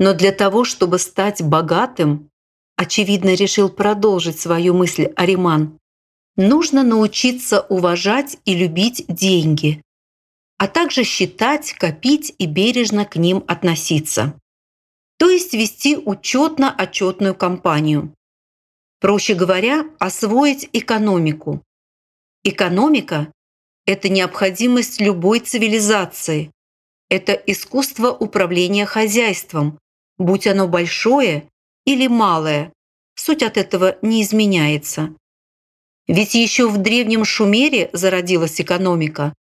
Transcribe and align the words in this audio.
Но 0.00 0.14
для 0.14 0.32
того, 0.32 0.64
чтобы 0.64 0.98
стать 0.98 1.42
богатым, 1.42 2.30
очевидно, 2.74 3.34
решил 3.34 3.68
продолжить 3.68 4.40
свою 4.40 4.72
мысль 4.72 5.12
Ариман, 5.14 5.78
нужно 6.36 6.82
научиться 6.82 7.60
уважать 7.60 8.38
и 8.46 8.54
любить 8.54 9.04
деньги, 9.08 9.82
а 10.56 10.68
также 10.68 11.04
считать, 11.04 11.74
копить 11.74 12.34
и 12.38 12.46
бережно 12.46 13.04
к 13.04 13.16
ним 13.16 13.44
относиться. 13.46 14.40
То 15.18 15.28
есть 15.28 15.52
вести 15.52 15.98
учетно-отчетную 15.98 17.34
кампанию. 17.34 18.14
Проще 19.00 19.34
говоря, 19.34 19.84
освоить 19.98 20.66
экономику. 20.72 21.62
Экономика– 22.42 23.30
это 23.84 24.08
необходимость 24.08 24.98
любой 24.98 25.40
цивилизации. 25.40 26.50
Это 27.10 27.32
искусство 27.32 28.12
управления 28.12 28.86
хозяйством, 28.86 29.78
будь 30.20 30.46
оно 30.46 30.68
большое 30.68 31.48
или 31.84 32.06
малое. 32.06 32.72
Суть 33.16 33.42
от 33.42 33.56
этого 33.56 33.98
не 34.02 34.22
изменяется. 34.22 35.16
Ведь 36.06 36.34
еще 36.34 36.68
в 36.68 36.78
древнем 36.78 37.24
Шумере 37.24 37.90
зародилась 37.92 38.60
экономика. 38.60 39.34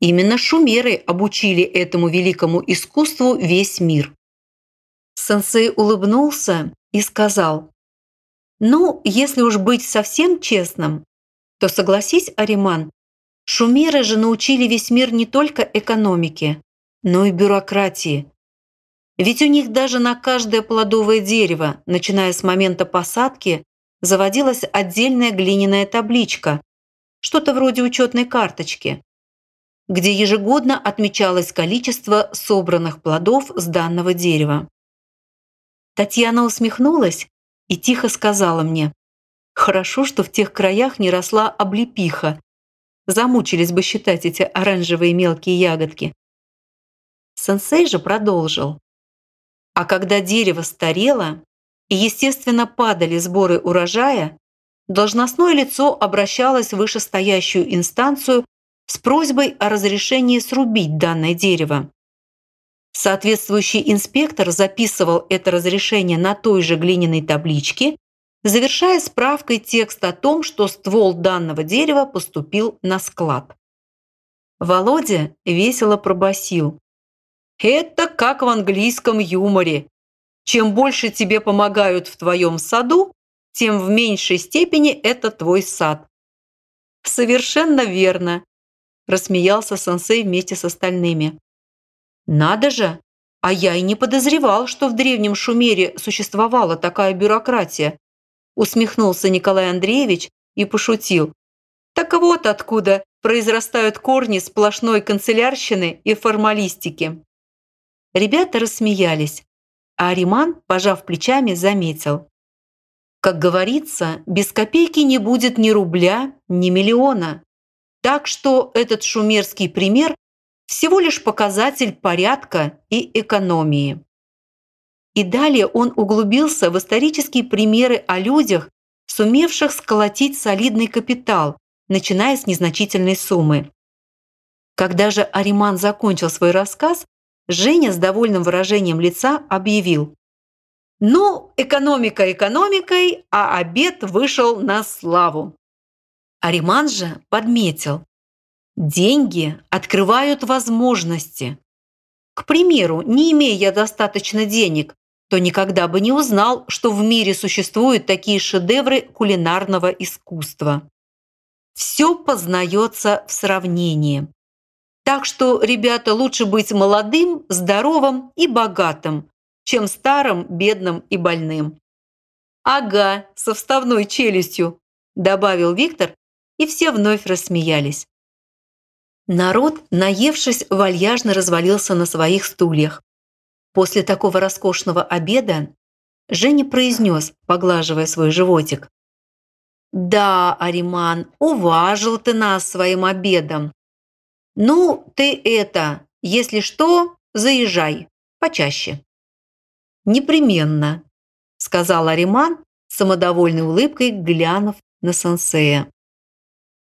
Именно 0.00 0.38
шумеры 0.38 0.94
обучили 0.94 1.62
этому 1.62 2.08
великому 2.08 2.62
искусству 2.66 3.34
весь 3.36 3.80
мир. 3.80 4.14
Сенсей 5.14 5.70
улыбнулся 5.70 6.72
и 6.92 7.00
сказал, 7.02 7.70
«Ну, 8.60 9.00
если 9.04 9.42
уж 9.42 9.58
быть 9.58 9.82
совсем 9.82 10.40
честным, 10.40 11.04
то 11.58 11.68
согласись, 11.68 12.30
Ариман, 12.36 12.90
шумеры 13.44 14.04
же 14.04 14.16
научили 14.16 14.68
весь 14.68 14.90
мир 14.90 15.12
не 15.12 15.26
только 15.26 15.62
экономике, 15.62 16.62
но 17.02 17.26
и 17.26 17.32
бюрократии. 17.32 18.30
Ведь 19.18 19.42
у 19.42 19.46
них 19.46 19.72
даже 19.72 19.98
на 19.98 20.14
каждое 20.14 20.62
плодовое 20.62 21.18
дерево, 21.18 21.82
начиная 21.86 22.32
с 22.32 22.44
момента 22.44 22.86
посадки, 22.86 23.64
заводилась 24.00 24.62
отдельная 24.72 25.32
глиняная 25.32 25.86
табличка, 25.86 26.62
что-то 27.20 27.52
вроде 27.52 27.82
учетной 27.82 28.24
карточки, 28.24 29.02
где 29.88 30.12
ежегодно 30.12 30.78
отмечалось 30.78 31.52
количество 31.52 32.30
собранных 32.32 33.02
плодов 33.02 33.50
с 33.56 33.66
данного 33.66 34.14
дерева. 34.14 34.68
Татьяна 35.94 36.44
усмехнулась 36.44 37.26
и 37.66 37.76
тихо 37.76 38.08
сказала 38.08 38.62
мне, 38.62 38.92
«Хорошо, 39.54 40.04
что 40.04 40.22
в 40.22 40.30
тех 40.30 40.52
краях 40.52 41.00
не 41.00 41.10
росла 41.10 41.48
облепиха. 41.48 42.40
Замучились 43.08 43.72
бы 43.72 43.82
считать 43.82 44.24
эти 44.24 44.42
оранжевые 44.42 45.12
мелкие 45.12 45.58
ягодки». 45.58 46.12
Сенсей 47.34 47.86
же 47.86 47.98
продолжил. 47.98 48.78
А 49.78 49.84
когда 49.84 50.20
дерево 50.20 50.62
старело 50.62 51.40
и, 51.88 51.94
естественно, 51.94 52.66
падали 52.66 53.16
сборы 53.18 53.60
урожая, 53.60 54.36
должностное 54.88 55.52
лицо 55.54 55.96
обращалось 56.00 56.72
в 56.72 56.78
вышестоящую 56.78 57.72
инстанцию 57.72 58.44
с 58.86 58.98
просьбой 58.98 59.54
о 59.60 59.68
разрешении 59.68 60.40
срубить 60.40 60.98
данное 60.98 61.32
дерево. 61.32 61.92
Соответствующий 62.90 63.80
инспектор 63.92 64.50
записывал 64.50 65.24
это 65.28 65.52
разрешение 65.52 66.18
на 66.18 66.34
той 66.34 66.62
же 66.62 66.74
глиняной 66.74 67.22
табличке, 67.22 67.98
завершая 68.42 68.98
справкой 68.98 69.60
текст 69.60 70.02
о 70.02 70.12
том, 70.12 70.42
что 70.42 70.66
ствол 70.66 71.14
данного 71.14 71.62
дерева 71.62 72.04
поступил 72.04 72.80
на 72.82 72.98
склад. 72.98 73.54
Володя 74.58 75.36
весело 75.44 75.96
пробасил. 75.96 76.80
Это 77.58 78.06
как 78.06 78.42
в 78.42 78.48
английском 78.48 79.18
юморе. 79.18 79.88
Чем 80.44 80.74
больше 80.74 81.10
тебе 81.10 81.40
помогают 81.40 82.08
в 82.08 82.16
твоем 82.16 82.58
саду, 82.58 83.12
тем 83.52 83.80
в 83.80 83.90
меньшей 83.90 84.38
степени 84.38 84.92
это 84.92 85.30
твой 85.30 85.62
сад. 85.62 86.06
Совершенно 87.02 87.84
верно, 87.84 88.44
рассмеялся 89.06 89.76
сенсей 89.76 90.22
вместе 90.22 90.54
с 90.54 90.64
остальными. 90.64 91.38
Надо 92.26 92.70
же, 92.70 93.00
а 93.40 93.52
я 93.52 93.74
и 93.74 93.80
не 93.80 93.96
подозревал, 93.96 94.66
что 94.66 94.88
в 94.88 94.94
древнем 94.94 95.34
Шумере 95.34 95.94
существовала 95.98 96.76
такая 96.76 97.14
бюрократия, 97.14 97.98
усмехнулся 98.54 99.30
Николай 99.30 99.70
Андреевич 99.70 100.28
и 100.54 100.64
пошутил. 100.64 101.32
Так 101.94 102.12
вот 102.12 102.46
откуда 102.46 103.02
произрастают 103.22 103.98
корни 103.98 104.38
сплошной 104.38 105.00
канцелярщины 105.00 106.00
и 106.04 106.14
формалистики. 106.14 107.24
Ребята 108.14 108.58
рассмеялись, 108.58 109.44
а 109.96 110.10
Ариман, 110.10 110.60
пожав 110.66 111.04
плечами, 111.04 111.54
заметил. 111.54 112.28
Как 113.20 113.38
говорится, 113.38 114.22
без 114.26 114.52
копейки 114.52 115.00
не 115.00 115.18
будет 115.18 115.58
ни 115.58 115.70
рубля, 115.70 116.34
ни 116.48 116.70
миллиона. 116.70 117.42
Так 118.00 118.26
что 118.26 118.70
этот 118.74 119.02
шумерский 119.02 119.68
пример 119.68 120.14
всего 120.66 121.00
лишь 121.00 121.22
показатель 121.22 121.92
порядка 121.92 122.80
и 122.90 123.10
экономии. 123.18 124.04
И 125.14 125.24
далее 125.24 125.66
он 125.66 125.92
углубился 125.96 126.70
в 126.70 126.78
исторические 126.78 127.42
примеры 127.42 128.04
о 128.06 128.20
людях, 128.20 128.70
сумевших 129.06 129.72
сколотить 129.72 130.38
солидный 130.38 130.86
капитал, 130.86 131.58
начиная 131.88 132.36
с 132.36 132.46
незначительной 132.46 133.16
суммы. 133.16 133.72
Когда 134.76 135.10
же 135.10 135.22
Ариман 135.22 135.76
закончил 135.76 136.30
свой 136.30 136.52
рассказ, 136.52 137.04
Женя 137.48 137.92
с 137.92 137.96
довольным 137.96 138.42
выражением 138.42 139.00
лица 139.00 139.42
объявил. 139.48 140.14
«Ну, 141.00 141.52
экономика 141.56 142.30
экономикой, 142.30 143.24
а 143.30 143.56
обед 143.58 144.02
вышел 144.02 144.60
на 144.60 144.84
славу». 144.84 145.56
Ариман 146.40 146.88
же 146.88 147.20
подметил. 147.30 148.04
Деньги 148.76 149.58
открывают 149.70 150.44
возможности. 150.44 151.58
К 152.34 152.44
примеру, 152.46 153.02
не 153.02 153.32
имея 153.32 153.56
я 153.56 153.72
достаточно 153.72 154.44
денег, 154.44 154.94
то 155.28 155.38
никогда 155.38 155.88
бы 155.88 156.00
не 156.00 156.12
узнал, 156.12 156.64
что 156.68 156.92
в 156.92 157.02
мире 157.02 157.34
существуют 157.34 158.06
такие 158.06 158.38
шедевры 158.38 159.00
кулинарного 159.00 159.88
искусства. 159.88 160.88
Все 161.74 162.14
познается 162.14 163.24
в 163.26 163.32
сравнении. 163.32 164.28
Так 165.08 165.24
что, 165.24 165.62
ребята, 165.62 166.12
лучше 166.12 166.44
быть 166.44 166.70
молодым, 166.70 167.46
здоровым 167.48 168.30
и 168.36 168.46
богатым, 168.46 169.30
чем 169.64 169.86
старым, 169.86 170.44
бедным 170.50 170.98
и 171.08 171.16
больным. 171.16 171.80
«Ага, 172.62 173.24
со 173.34 173.54
вставной 173.54 174.04
челюстью»,– 174.04 174.78
добавил 175.16 175.72
Виктор, 175.72 176.14
и 176.58 176.66
все 176.66 176.90
вновь 176.92 177.24
рассмеялись. 177.24 178.06
Народ, 179.26 179.82
наевшись, 179.90 180.66
вальяжно 180.68 181.32
развалился 181.32 181.94
на 181.94 182.04
своих 182.04 182.44
стульях. 182.44 183.02
После 183.72 184.02
такого 184.02 184.40
роскошного 184.40 185.02
обеда 185.02 185.74
Женя 186.28 186.66
произнес, 186.66 187.32
поглаживая 187.46 188.04
свой 188.04 188.30
животик. 188.30 188.90
«Да, 189.90 190.54
Ариман, 190.60 191.32
уважил 191.38 192.18
ты 192.18 192.34
нас 192.34 192.68
своим 192.68 193.06
обедом. 193.06 193.72
«Ну, 194.60 195.04
ты 195.14 195.40
это, 195.44 196.04
если 196.20 196.58
что, 196.58 197.14
заезжай, 197.32 198.08
почаще». 198.40 199.04
«Непременно»,– 200.04 201.04
сказал 201.58 202.08
Ариман, 202.08 202.58
самодовольной 202.88 203.62
улыбкой 203.62 204.10
глянув 204.10 204.74
на 205.00 205.12
сенсея. 205.12 205.88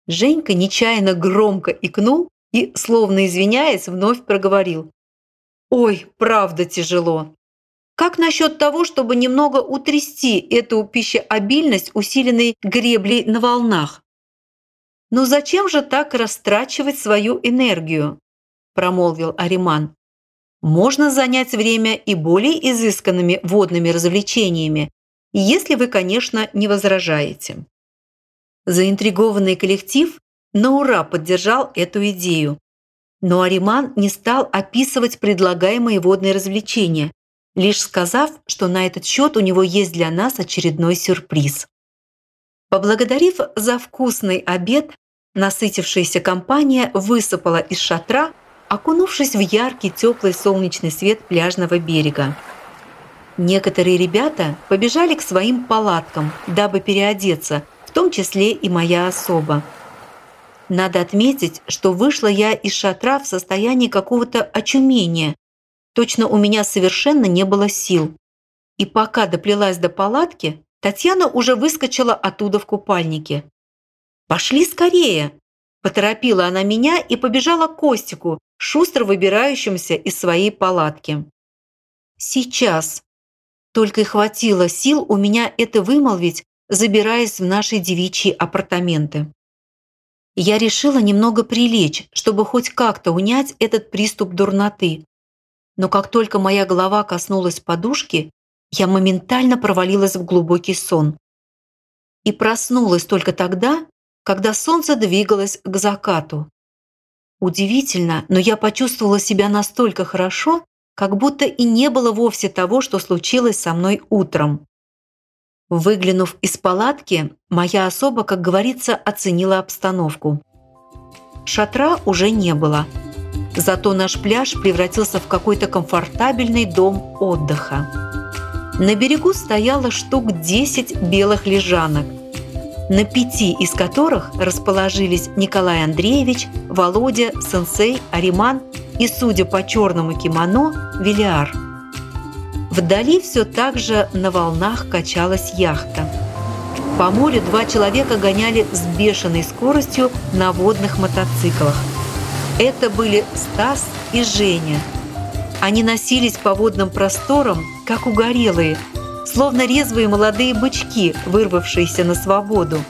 Женька 0.07 0.55
нечаянно 0.55 1.13
громко 1.13 1.71
икнул 1.71 2.31
и, 2.55 2.73
словно 2.75 3.27
извиняясь, 3.27 3.87
вновь 3.87 4.25
проговорил. 4.25 4.91
«Ой, 5.69 6.07
правда 6.17 6.65
тяжело. 6.65 7.35
Как 7.97 8.17
насчет 8.17 8.57
того, 8.57 8.87
чтобы 8.87 9.15
немного 9.15 9.59
утрясти 9.59 10.39
эту 10.39 10.85
пищеобильность, 10.85 11.91
усиленной 11.93 12.55
греблей 12.63 13.27
на 13.27 13.41
волнах? 13.41 14.03
«Но 15.11 15.25
зачем 15.25 15.69
же 15.69 15.83
так 15.83 16.15
растрачивать 16.15 16.99
свою 16.99 17.41
энергию?»– 17.43 18.19
промолвил 18.75 19.35
Ариман. 19.39 19.95
«Можно 20.61 21.11
занять 21.11 21.53
время 21.53 21.95
и 21.95 22.15
более 22.15 22.71
изысканными 22.73 23.41
водными 23.43 23.89
развлечениями, 23.89 24.91
если 25.33 25.77
вы, 25.77 25.87
конечно, 25.87 26.51
не 26.53 26.69
возражаете». 26.69 27.65
Заинтригованный 28.67 29.57
коллектив 29.57 30.19
на 30.53 30.73
ура 30.73 31.05
поддержал 31.05 31.71
эту 31.75 32.11
идею. 32.11 32.59
Но 33.21 33.43
Ариман 33.43 33.93
не 33.97 34.09
стал 34.09 34.49
описывать 34.53 35.19
предлагаемые 35.19 36.01
водные 36.01 36.33
развлечения, 36.33 37.13
лишь 37.55 37.81
сказав, 37.81 38.31
что 38.47 38.69
на 38.69 38.87
этот 38.87 39.05
счет 39.05 39.37
у 39.37 39.41
него 39.41 39.63
есть 39.63 39.93
для 39.93 40.11
нас 40.11 40.39
очередной 40.39 40.95
сюрприз. 40.95 41.67
Поблагодарив 42.71 43.41
за 43.57 43.79
вкусный 43.79 44.39
обед, 44.39 44.91
насытившаяся 45.35 46.21
компания 46.21 46.91
высыпала 46.93 47.59
из 47.59 47.79
шатра, 47.79 48.33
окунувшись 48.69 49.35
в 49.35 49.41
яркий 49.41 49.91
теплый 49.91 50.35
солнечный 50.35 50.91
свет 50.91 51.21
пляжного 51.21 51.79
берега. 51.79 52.37
Некоторые 53.39 53.97
ребята 53.97 54.57
побежали 54.69 55.15
к 55.15 55.23
своим 55.23 55.65
палаткам, 55.65 56.33
дабы 56.47 56.81
переодеться, 56.81 57.63
в 57.87 57.93
том 57.93 58.11
числе 58.11 58.53
и 58.53 58.69
моя 58.69 59.07
особа. 59.07 59.63
Надо 60.69 61.01
отметить, 61.01 61.63
что 61.69 61.93
вышла 61.93 62.27
я 62.27 62.53
из 62.53 62.75
шатра 62.75 63.19
в 63.19 63.27
состоянии 63.27 63.89
какого-то 63.89 64.43
очумения. 64.43 65.35
Точно 65.95 66.27
у 66.27 66.37
меня 66.37 66.65
совершенно 66.65 67.25
не 67.25 67.45
было 67.45 67.71
сил. 67.71 68.13
И 68.77 68.85
пока 68.85 69.27
доплелась 69.27 69.79
до 69.79 69.89
палатки, 69.89 70.63
Татьяна 70.81 71.27
уже 71.27 71.57
выскочила 71.57 72.15
оттуда 72.15 72.59
в 72.59 72.67
купальнике. 72.67 73.45
«Пошли 74.27 74.65
скорее!» 74.65 75.33
Поторопила 75.83 76.47
она 76.47 76.63
меня 76.65 76.99
и 76.99 77.17
побежала 77.17 77.67
к 77.69 77.77
Костику, 77.77 78.39
шустро 78.59 79.05
выбирающемуся 79.05 79.95
из 79.95 80.19
своей 80.19 80.51
палатки. 80.51 81.25
«Сейчас!» 82.19 83.03
Только 83.73 84.01
и 84.01 84.05
хватило 84.05 84.69
сил 84.69 85.05
у 85.09 85.17
меня 85.17 85.53
это 85.57 85.83
вымолвить, 85.83 86.45
забираясь 86.69 87.39
в 87.39 87.45
наши 87.45 87.79
девичьи 87.79 88.33
апартаменты. 88.33 89.33
Я 90.35 90.59
решила 90.59 90.99
немного 90.99 91.43
прилечь, 91.43 92.09
чтобы 92.13 92.45
хоть 92.45 92.71
как-то 92.71 93.13
унять 93.13 93.55
этот 93.59 93.91
приступ 93.91 94.35
дурноты. 94.35 95.05
Но 95.77 95.89
как 95.89 96.11
только 96.11 96.39
моя 96.39 96.65
голова 96.67 97.03
коснулась 97.05 97.61
подушки, 97.61 98.31
я 98.71 98.87
моментально 98.87 99.57
провалилась 99.57 100.17
в 100.17 100.25
глубокий 100.25 100.75
сон. 100.75 101.17
И 102.25 102.33
проснулась 102.33 103.05
только 103.05 103.33
тогда, 103.33 103.87
когда 104.25 104.53
солнце 104.53 104.97
двигалось 104.97 105.61
к 105.65 105.77
закату. 105.77 106.51
Удивительно, 107.41 108.25
но 108.29 108.39
я 108.39 108.57
почувствовала 108.57 109.19
себя 109.19 109.49
настолько 109.49 110.05
хорошо, 110.05 110.65
как 110.95 111.17
будто 111.17 111.45
и 111.45 111.65
не 111.65 111.91
было 111.91 112.11
вовсе 112.13 112.49
того, 112.49 112.81
что 112.81 112.99
случилось 112.99 113.59
со 113.59 113.73
мной 113.73 114.03
утром. 114.11 114.67
Выглянув 115.69 116.37
из 116.43 116.57
палатки, 116.57 117.33
моя 117.49 117.87
особа, 117.87 118.25
как 118.25 118.41
говорится, 118.41 118.97
оценила 118.97 119.59
обстановку. 119.59 120.43
Шатра 121.45 121.99
уже 122.05 122.31
не 122.31 122.55
было. 122.55 122.87
Зато 123.57 123.95
наш 123.95 124.21
пляж 124.21 124.55
превратился 124.61 125.21
в 125.21 125.27
какой-то 125.29 125.67
комфортабельный 125.67 126.65
дом 126.65 127.17
отдыха. 127.21 128.28
На 128.79 128.95
берегу 128.95 129.33
стояло 129.33 129.91
штук 129.91 130.41
10 130.41 131.03
белых 131.03 131.47
лежанок, 131.47 132.07
на 132.89 133.05
пяти 133.05 133.53
из 133.59 133.71
которых 133.71 134.31
расположились 134.39 135.29
Николай 135.37 135.85
Андреевич, 135.85 136.47
Володя, 136.69 137.33
Сенсей, 137.41 138.01
Ариман 138.11 138.61
и, 138.99 139.09
судя 139.09 139.45
по 139.45 139.67
черному 139.67 140.19
кимоно, 140.19 140.93
Велиар– 141.01 141.53
Вдали 142.79 143.21
все 143.21 143.45
так 143.45 143.77
же 143.77 144.09
на 144.13 144.31
волнах 144.31 144.89
качалась 144.89 145.55
яхта. 145.55 146.09
По 146.97 147.11
морю 147.11 147.41
два 147.41 147.65
человека 147.65 148.17
гоняли 148.17 148.65
с 148.73 148.83
бешеной 148.97 149.43
скоростью 149.43 150.13
на 150.33 150.53
водных 150.53 150.97
мотоциклах. 150.97 151.75
Это 152.61 152.89
были 152.89 153.25
Стас 153.35 153.85
и 154.13 154.23
Женя. 154.23 154.81
Они 155.61 155.83
носились 155.83 156.37
по 156.37 156.55
водным 156.55 156.89
просторам, 156.89 157.65
как 157.89 158.07
угорелые, 158.07 158.77
словно 159.25 159.67
резвые 159.67 160.09
молодые 160.09 160.53
бычки, 160.53 161.15
вырвавшиеся 161.25 162.05
на 162.05 162.15
свободу. 162.15 162.85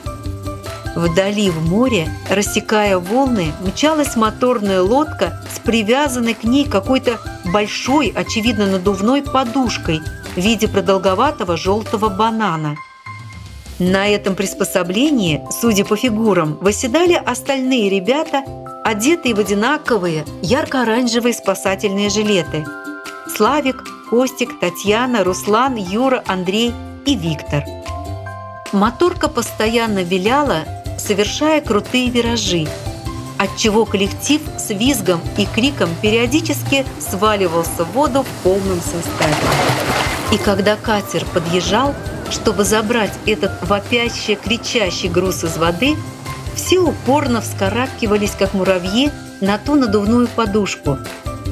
Вдали 0.93 1.49
в 1.49 1.69
море, 1.69 2.11
рассекая 2.29 2.97
волны, 2.97 3.53
мчалась 3.65 4.17
моторная 4.17 4.81
лодка 4.81 5.41
с 5.55 5.59
привязанной 5.59 6.33
к 6.33 6.43
ней 6.43 6.65
какой-то 6.65 7.17
большой, 7.45 8.11
очевидно 8.13 8.65
надувной 8.65 9.21
подушкой 9.21 10.01
в 10.35 10.37
виде 10.41 10.67
продолговатого 10.67 11.55
желтого 11.55 12.09
банана. 12.09 12.75
На 13.79 14.09
этом 14.09 14.35
приспособлении, 14.35 15.41
судя 15.61 15.85
по 15.85 15.95
фигурам, 15.95 16.57
восседали 16.59 17.13
остальные 17.13 17.89
ребята, 17.89 18.43
одетые 18.83 19.33
в 19.33 19.39
одинаковые 19.39 20.25
ярко-оранжевые 20.41 21.33
спасательные 21.33 22.09
жилеты. 22.09 22.65
Славик, 23.33 23.85
Костик, 24.09 24.59
Татьяна, 24.59 25.23
Руслан, 25.23 25.75
Юра, 25.75 26.23
Андрей 26.25 26.73
и 27.05 27.15
Виктор. 27.15 27.63
Моторка 28.71 29.27
постоянно 29.27 30.03
виляла, 30.03 30.63
совершая 30.97 31.61
крутые 31.61 32.09
виражи, 32.09 32.67
отчего 33.37 33.85
коллектив 33.85 34.41
с 34.57 34.71
визгом 34.71 35.21
и 35.37 35.45
криком 35.45 35.89
периодически 36.01 36.85
сваливался 36.99 37.85
в 37.85 37.91
воду 37.91 38.23
в 38.23 38.43
полном 38.43 38.79
составе. 38.81 39.35
И 40.31 40.37
когда 40.37 40.75
катер 40.75 41.23
подъезжал, 41.31 41.93
чтобы 42.31 42.63
забрать 42.63 43.13
этот 43.27 43.51
вопящий, 43.67 44.35
кричащий 44.35 45.09
груз 45.09 45.43
из 45.43 45.57
воды, 45.57 45.95
все 46.55 46.79
упорно 46.79 47.41
вскарабкивались, 47.41 48.31
как 48.37 48.55
муравьи, 48.55 49.11
на 49.39 49.57
ту 49.59 49.75
надувную 49.75 50.27
подушку 50.27 50.97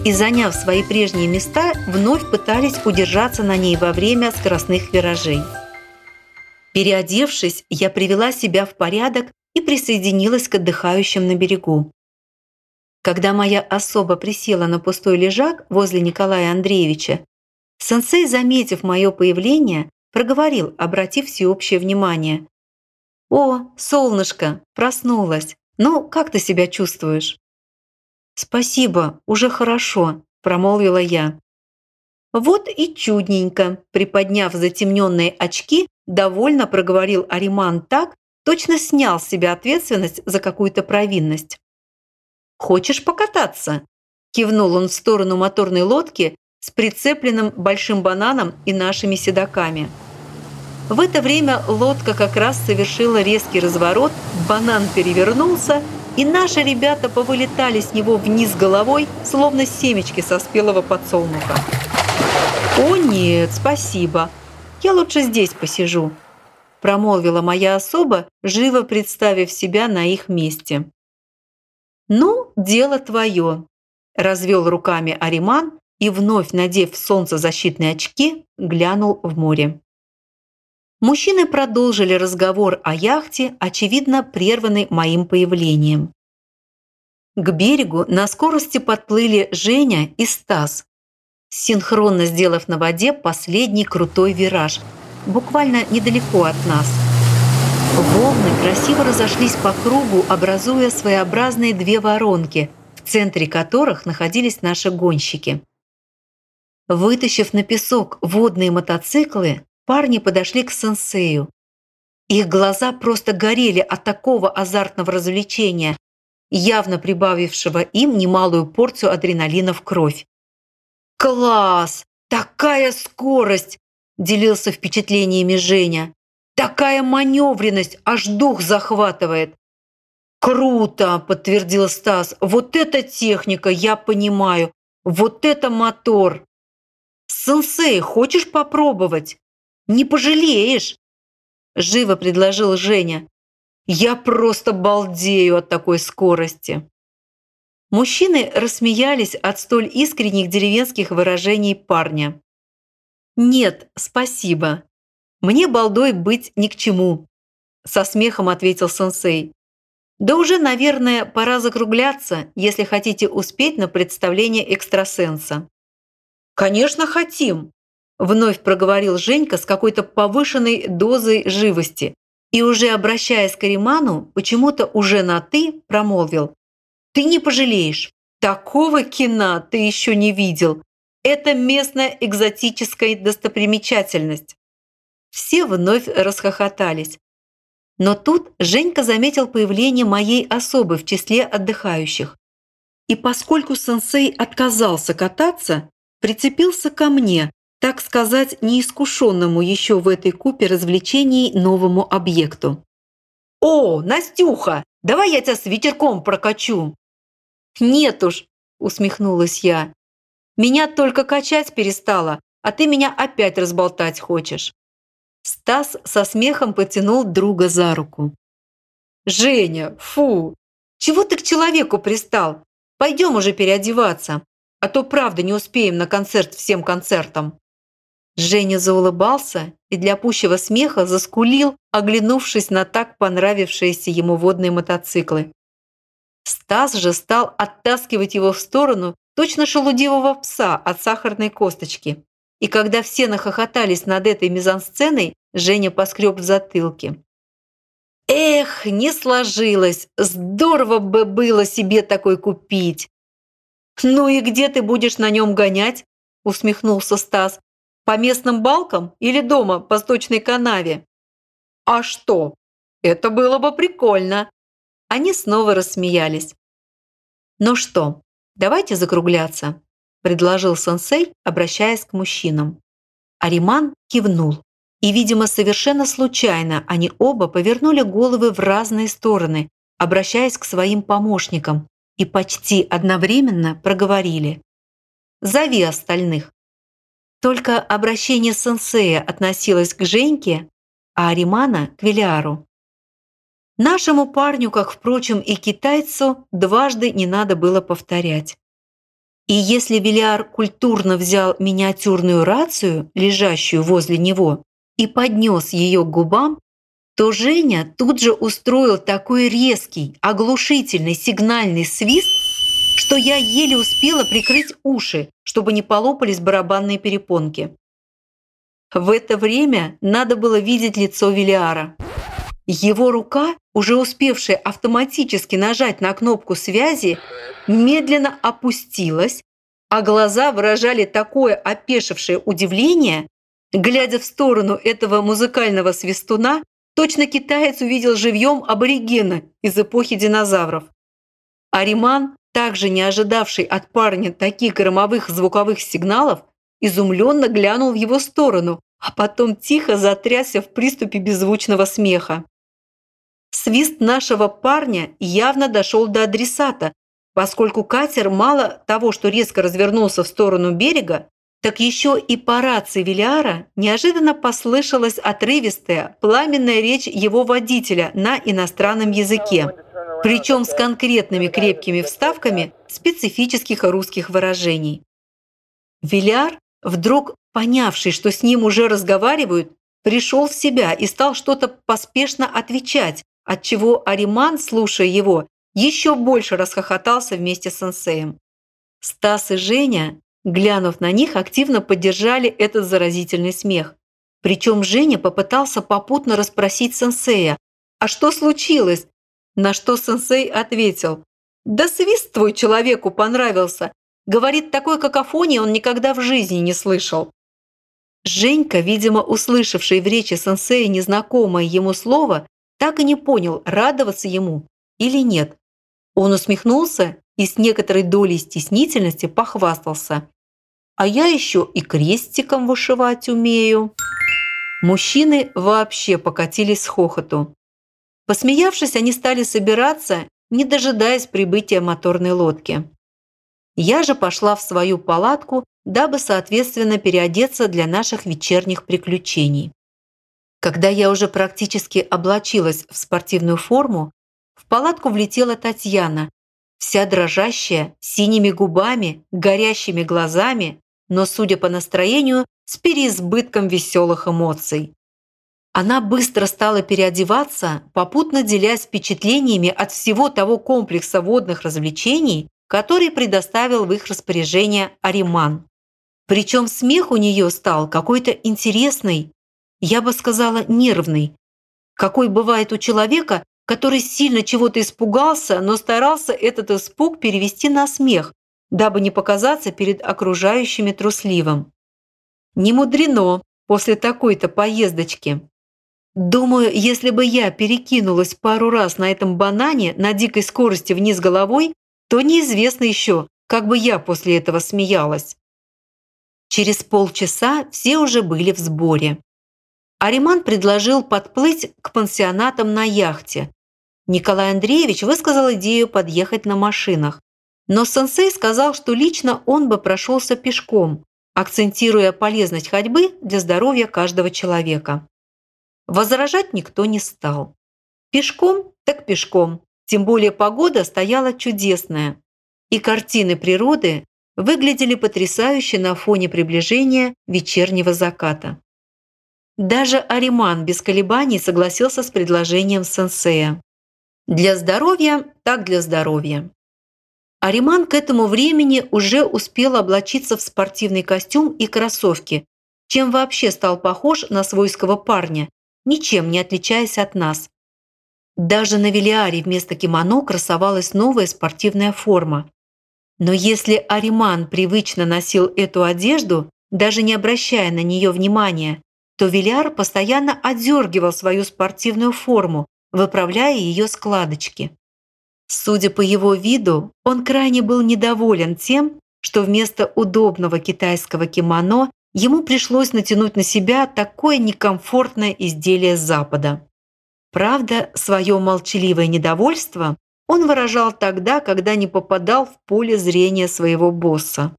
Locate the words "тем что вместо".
568.55-569.91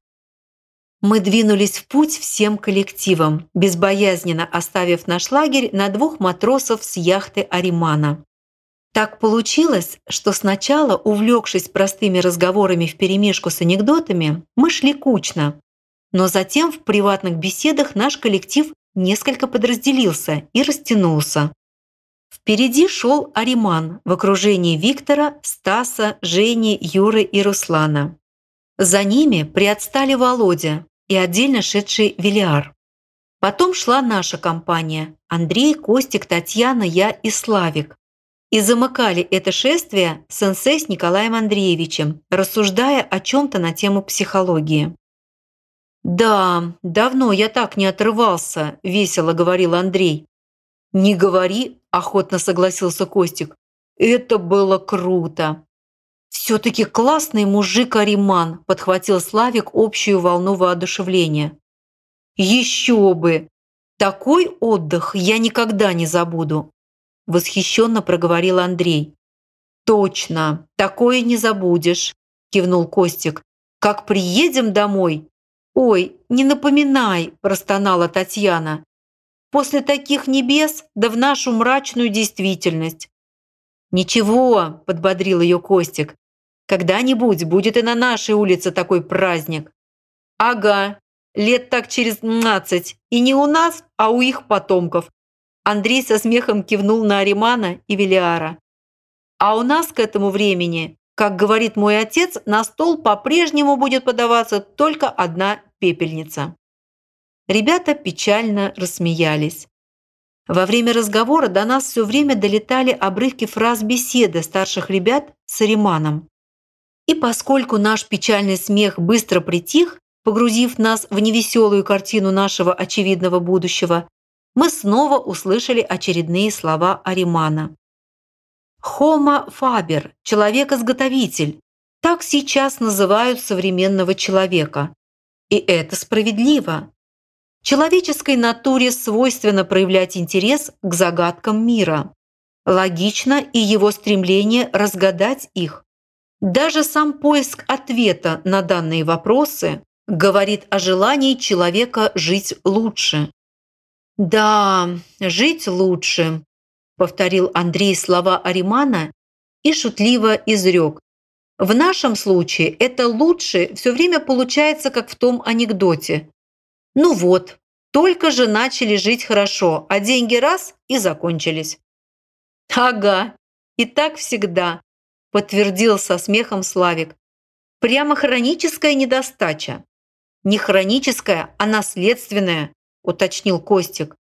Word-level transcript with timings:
Мы 1.01 1.19
двинулись 1.19 1.77
в 1.77 1.87
путь 1.87 2.17
всем 2.17 2.57
коллективом, 2.57 3.49
безбоязненно 3.53 4.45
оставив 4.45 5.05
наш 5.07 5.29
лагерь 5.29 5.69
на 5.73 5.89
двух 5.89 6.19
матросов 6.19 6.83
с 6.83 6.95
яхты 6.95 7.41
Аримана. 7.41 8.23
Так 8.93 9.19
получилось, 9.19 9.97
что 10.07 10.31
сначала, 10.31 10.95
увлекшись 10.95 11.69
простыми 11.69 12.19
разговорами 12.19 12.85
вперемешку 12.85 13.49
с 13.49 13.61
анекдотами, 13.61 14.43
мы 14.55 14.69
шли 14.69 14.93
кучно. 14.93 15.59
Но 16.11 16.27
затем 16.27 16.71
в 16.71 16.79
приватных 16.79 17.35
беседах 17.35 17.95
наш 17.95 18.17
коллектив 18.17 18.73
несколько 18.95 19.47
подразделился 19.47 20.47
и 20.53 20.63
растянулся. 20.63 21.53
Впереди 22.33 22.87
шел 22.87 23.31
Ариман 23.33 24.01
в 24.05 24.11
окружении 24.11 24.77
Виктора, 24.77 25.37
Стаса, 25.43 26.17
Жени, 26.21 26.77
Юры 26.79 27.23
и 27.23 27.41
Руслана. 27.41 28.17
За 28.77 29.03
ними 29.03 29.43
приотстали 29.43 30.13
Володя, 30.13 30.85
и 31.09 31.15
отдельно 31.15 31.61
шедший 31.61 32.15
Велиар. 32.17 32.73
Потом 33.41 33.73
шла 33.73 34.01
наша 34.01 34.37
компания– 34.37 35.15
Андрей, 35.27 35.73
Костик, 35.73 36.25
Татьяна, 36.25 36.83
я 36.83 37.09
и 37.09 37.29
Славик. 37.29 37.97
И 38.51 38.61
замыкали 38.61 39.21
это 39.21 39.51
шествие 39.51 40.25
сенсей 40.29 40.79
с 40.79 40.87
Николаем 40.87 41.35
Андреевичем, 41.35 42.21
рассуждая 42.29 43.01
о 43.01 43.19
чем-то 43.19 43.59
на 43.59 43.73
тему 43.73 44.01
психологии. 44.01 44.95
«Да, 46.11 46.73
давно 46.81 47.31
я 47.31 47.49
так 47.49 47.77
не 47.77 47.85
отрывался»,– 47.85 48.79
весело 48.83 49.33
говорил 49.33 49.75
Андрей. 49.75 50.25
«Не 50.91 51.13
говори»,– 51.13 51.77
охотно 51.91 52.39
согласился 52.39 53.05
Костик. 53.05 53.55
«Это 53.95 54.39
было 54.39 54.79
круто». 54.79 55.67
«Все-таки 56.29 56.83
классный 56.83 57.45
мужик 57.45 57.95
Ариман»,– 57.95 58.63
подхватил 58.65 59.21
Славик 59.21 59.69
общую 59.75 60.19
волну 60.19 60.55
воодушевления. 60.55 61.55
«Еще 62.35 63.13
бы! 63.13 63.47
Такой 63.99 64.47
отдых 64.59 65.13
я 65.13 65.37
никогда 65.37 65.93
не 65.93 66.07
забуду»,– 66.07 66.71
восхищенно 67.27 68.01
проговорил 68.01 68.57
Андрей. 68.57 69.13
«Точно, 69.85 70.67
такое 70.75 71.21
не 71.21 71.37
забудешь»,– 71.37 72.15
кивнул 72.49 72.87
Костик. 72.87 73.43
«Как 73.79 74.07
приедем 74.07 74.73
домой?» 74.73 75.29
«Ой, 75.73 76.17
не 76.29 76.43
напоминай»,– 76.43 77.33
простонала 77.41 78.07
Татьяна. 78.07 78.83
«После 79.51 79.81
таких 79.81 80.27
небес, 80.27 80.85
да 80.95 81.09
в 81.09 81.17
нашу 81.17 81.51
мрачную 81.51 82.09
действительность». 82.09 83.09
«Ничего»,– 83.91 84.83
подбодрил 84.85 85.41
ее 85.41 85.59
Костик. 85.59 86.15
Когда-нибудь 86.69 87.45
будет 87.45 87.77
и 87.77 87.81
на 87.81 87.95
нашей 87.95 88.35
улице 88.35 88.69
такой 88.69 89.03
праздник. 89.03 89.71
Ага, 90.37 90.99
лет 91.33 91.71
так 91.71 91.87
через 91.87 92.17
15. 92.17 92.95
И 93.09 93.19
не 93.21 93.33
у 93.33 93.47
нас, 93.47 93.83
а 93.97 94.11
у 94.11 94.21
их 94.21 94.45
потомков. 94.45 95.09
Андрей 95.63 96.03
со 96.03 96.19
смехом 96.19 96.61
кивнул 96.61 97.03
на 97.03 97.19
Аримана 97.19 97.81
и 97.87 97.95
Велиара. 97.95 98.59
А 99.39 99.57
у 99.57 99.63
нас 99.63 99.87
к 99.87 99.99
этому 99.99 100.29
времени, 100.29 100.98
как 101.19 101.35
говорит 101.35 101.75
мой 101.75 101.99
отец, 101.99 102.37
на 102.45 102.63
стол 102.63 102.97
по-прежнему 102.97 103.75
будет 103.75 104.05
подаваться 104.05 104.61
только 104.61 105.09
одна 105.09 105.59
пепельница. 105.79 106.55
Ребята 107.49 107.93
печально 107.93 108.73
рассмеялись. 108.77 109.67
Во 110.47 110.65
время 110.65 110.93
разговора 110.93 111.49
до 111.49 111.65
нас 111.65 111.83
все 111.83 112.05
время 112.05 112.35
долетали 112.35 112.91
обрывки 112.91 113.45
фраз 113.47 113.83
беседы 113.83 114.41
старших 114.41 114.89
ребят 114.89 115.33
с 115.45 115.59
Ариманом. 115.59 116.29
И 117.05 117.15
поскольку 117.15 117.77
наш 117.77 118.07
печальный 118.07 118.55
смех 118.55 118.97
быстро 118.97 119.41
притих, 119.41 119.99
погрузив 120.23 120.77
нас 120.77 121.05
в 121.09 121.19
невеселую 121.19 121.83
картину 121.83 122.31
нашего 122.31 122.73
очевидного 122.73 123.39
будущего, 123.41 124.07
мы 124.55 124.69
снова 124.69 125.19
услышали 125.19 125.81
очередные 125.81 126.49
слова 126.49 127.01
Аримана. 127.03 127.75
«Homo 128.81 129.49
faber»– 129.49 130.11
человек-изготовитель. 130.23 131.59
Так 132.01 132.23
сейчас 132.23 132.79
называют 132.79 133.39
современного 133.39 134.15
человека. 134.15 134.93
И 135.49 135.57
это 135.57 135.95
справедливо. 135.95 136.91
Человеческой 137.61 138.37
натуре 138.37 138.91
свойственно 138.91 139.65
проявлять 139.65 140.15
интерес 140.15 140.71
к 140.81 140.93
загадкам 140.93 141.65
мира. 141.65 142.13
Логично 142.65 143.41
и 143.41 143.59
его 143.59 143.91
стремление 143.91 144.69
разгадать 144.71 145.49
их. 145.53 145.83
Даже 146.39 146.83
сам 146.83 147.13
поиск 147.13 147.65
ответа 147.67 148.41
на 148.45 148.61
данные 148.61 149.03
вопросы 149.03 149.83
говорит 150.07 150.65
о 150.69 150.79
желании 150.79 151.33
человека 151.33 152.11
жить 152.15 152.55
лучше. 152.63 153.31
«Да, 154.17 154.89
жить 155.19 155.67
лучше»,– 155.67 156.43
повторил 156.99 157.49
Андрей 157.55 157.95
слова 157.95 158.37
Аримана 158.37 159.11
и 159.63 159.73
шутливо 159.73 160.35
изрек. 160.35 160.99
«В 161.57 161.73
нашем 161.73 162.15
случае 162.15 162.69
это 162.69 163.07
лучше 163.07 163.73
все 163.73 163.91
время 163.91 164.19
получается, 164.19 164.91
как 164.91 165.09
в 165.09 165.15
том 165.15 165.41
анекдоте. 165.45 166.29
Ну 166.95 167.13
вот, 167.13 167.57
только 167.91 168.31
же 168.31 168.47
начали 168.47 168.97
жить 168.97 169.23
хорошо, 169.23 169.85
а 169.89 169.99
деньги 169.99 170.35
раз 170.35 170.75
и 170.87 170.97
закончились». 170.99 171.79
«Ага, 172.75 173.35
и 173.77 173.85
так 173.85 174.17
всегда»,– 174.17 174.81
подтвердил 175.31 175.97
со 175.97 176.17
смехом 176.17 176.63
Славик. 176.63 177.15
«Прямо 177.79 178.15
хроническая 178.15 178.93
недостача». 178.93 179.83
«Не 180.43 180.57
хроническая, 180.57 181.55
а 181.57 181.65
наследственная»,– 181.65 182.73
уточнил 183.03 183.59
Костик. 183.59 184.15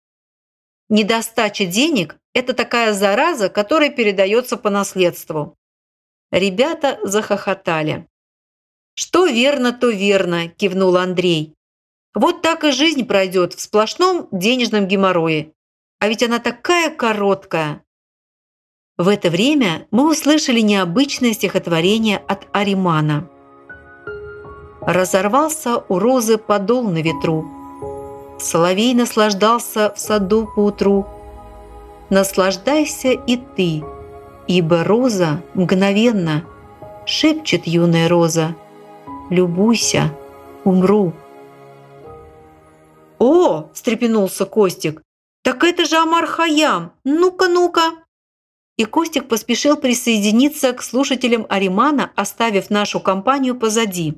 «Недостача 0.88 1.66
денег– 1.66 2.16
это 2.35 2.53
такая 2.53 2.92
зараза, 2.92 3.49
которая 3.49 3.90
передается 3.90 4.57
по 4.57 4.68
наследству». 4.68 5.57
Ребята 6.31 6.99
захохотали. 7.03 8.07
«Что 8.94 9.27
верно, 9.27 9.73
то 9.73 9.88
верно»,– 9.88 10.49
кивнул 10.57 10.97
Андрей. 10.97 11.55
«Вот 12.14 12.42
так 12.42 12.64
и 12.64 12.70
жизнь 12.70 13.07
пройдет 13.07 13.55
в 13.55 13.61
сплошном 13.61 14.29
денежном 14.31 14.87
геморрое. 14.87 15.53
А 16.01 16.09
ведь 16.09 16.23
она 16.23 16.38
такая 16.38 16.90
короткая». 16.90 17.83
В 18.97 19.09
это 19.09 19.29
время 19.31 19.88
мы 19.90 20.09
услышали 20.09 20.61
необычное 20.61 21.33
стихотворение 21.33 22.18
от 22.18 22.47
Аримана. 22.53 23.29
Разорвался 24.81 25.79
у 25.88 25.99
розы 25.99 26.38
подол 26.38 26.85
на 26.85 27.03
ветру. 27.03 27.44
Соловей 28.38 28.94
наслаждался 28.94 29.92
в 29.94 29.99
саду 29.99 30.49
поутру. 30.55 31.09
Наслаждайся 32.14 33.09
и 33.09 33.37
ты, 33.37 33.83
ибо 34.46 34.85
роза 34.85 35.42
мгновенно 35.55 36.44
шепчет 37.07 37.66
юная 37.66 38.09
роза. 38.09 38.55
Любуйся, 39.31 40.16
умру. 40.62 41.12
«О!»– 43.18 43.68
встрепенулся 43.74 44.44
Костик. 44.46 45.03
«Так 45.42 45.64
это 45.64 45.87
же 45.87 45.96
Амар 45.96 46.27
Хаям! 46.27 46.92
Ну-ка, 47.03 47.48
ну-ка!» 47.48 47.90
И 48.77 48.85
Костик 48.85 49.27
поспешил 49.27 49.77
присоединиться 49.77 50.72
к 50.72 50.85
слушателям 50.85 51.46
Аримана, 51.48 52.12
оставив 52.14 52.70
нашу 52.70 53.00
компанию 53.00 53.59
позади. 53.59 54.14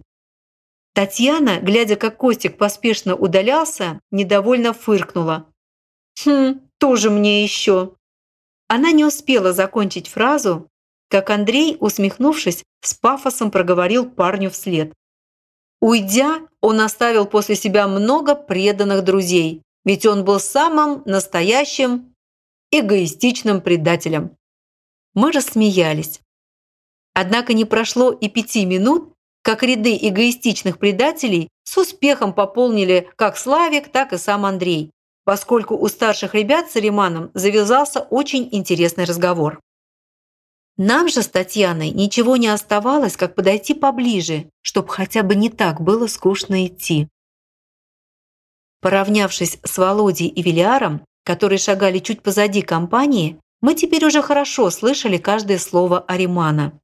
Татьяна, 0.93 1.61
глядя, 1.63 1.97
как 1.97 2.19
Костик 2.19 2.59
поспешно 2.59 3.17
удалялся, 3.17 4.01
недовольно 4.11 4.75
фыркнула. 4.75 5.47
«Хм, 6.23 6.61
тоже 6.79 7.11
мне 7.11 7.43
еще». 7.43 7.95
Она 8.69 8.93
не 8.93 9.05
успела 9.05 9.53
закончить 9.53 10.09
фразу, 10.09 10.69
как 11.09 11.31
Андрей, 11.31 11.77
усмехнувшись, 11.79 12.65
с 12.81 12.95
пафосом 12.95 13.51
проговорил 13.51 14.11
парню 14.11 14.51
вслед. 14.51 14.93
Уйдя, 15.81 16.41
он 16.61 16.81
оставил 16.81 17.27
после 17.27 17.55
себя 17.55 17.87
много 17.87 18.35
преданных 18.35 19.05
друзей, 19.05 19.63
ведь 19.85 20.05
он 20.07 20.25
был 20.25 20.41
самым 20.41 21.03
настоящим 21.05 22.15
эгоистичным 22.73 23.61
предателем. 23.61 24.37
Мы 25.15 25.31
рассмеялись. 25.33 26.21
Однако 27.15 27.55
не 27.55 27.65
прошло 27.65 28.11
и 28.11 28.29
пяти 28.29 28.67
минут, 28.67 29.15
как 29.43 29.63
ряды 29.63 29.97
эгоистичных 29.97 30.79
предателей 30.79 31.49
с 31.63 31.77
успехом 31.79 32.35
пополнили 32.35 33.09
как 33.17 33.37
Славик, 33.37 33.91
так 33.91 34.13
и 34.13 34.19
сам 34.19 34.45
Андрей, 34.45 34.91
поскольку 35.27 35.77
у 35.77 35.89
старших 35.89 36.37
ребят 36.37 36.71
с 36.71 36.77
Риманом 36.77 37.33
завязался 37.35 37.99
очень 37.99 38.49
интересный 38.53 39.05
разговор. 39.05 39.61
Нам 40.77 41.09
же 41.09 41.21
с 41.21 41.29
Татьяной 41.29 41.91
ничего 41.91 42.37
не 42.37 42.47
оставалось, 42.47 43.17
как 43.17 43.35
подойти 43.35 43.75
поближе, 43.75 44.49
чтобы 44.63 44.89
хотя 44.89 45.25
бы 45.25 45.35
не 45.35 45.51
так 45.51 45.81
было 45.81 46.07
скучно 46.07 46.65
идти. 46.67 47.09
Поравнявшись 48.81 49.59
с 49.65 49.79
Володей 49.79 50.29
и 50.29 50.43
Велиаром, 50.43 51.05
которые 51.25 51.59
шагали 51.59 51.99
чуть 51.99 52.23
позади 52.23 52.63
компании, 52.63 53.41
мы 53.61 53.75
теперь 53.75 54.05
уже 54.05 54.23
хорошо 54.23 54.71
слышали 54.71 55.17
каждое 55.17 55.59
слово 55.59 56.05
Аримана. 56.07 56.79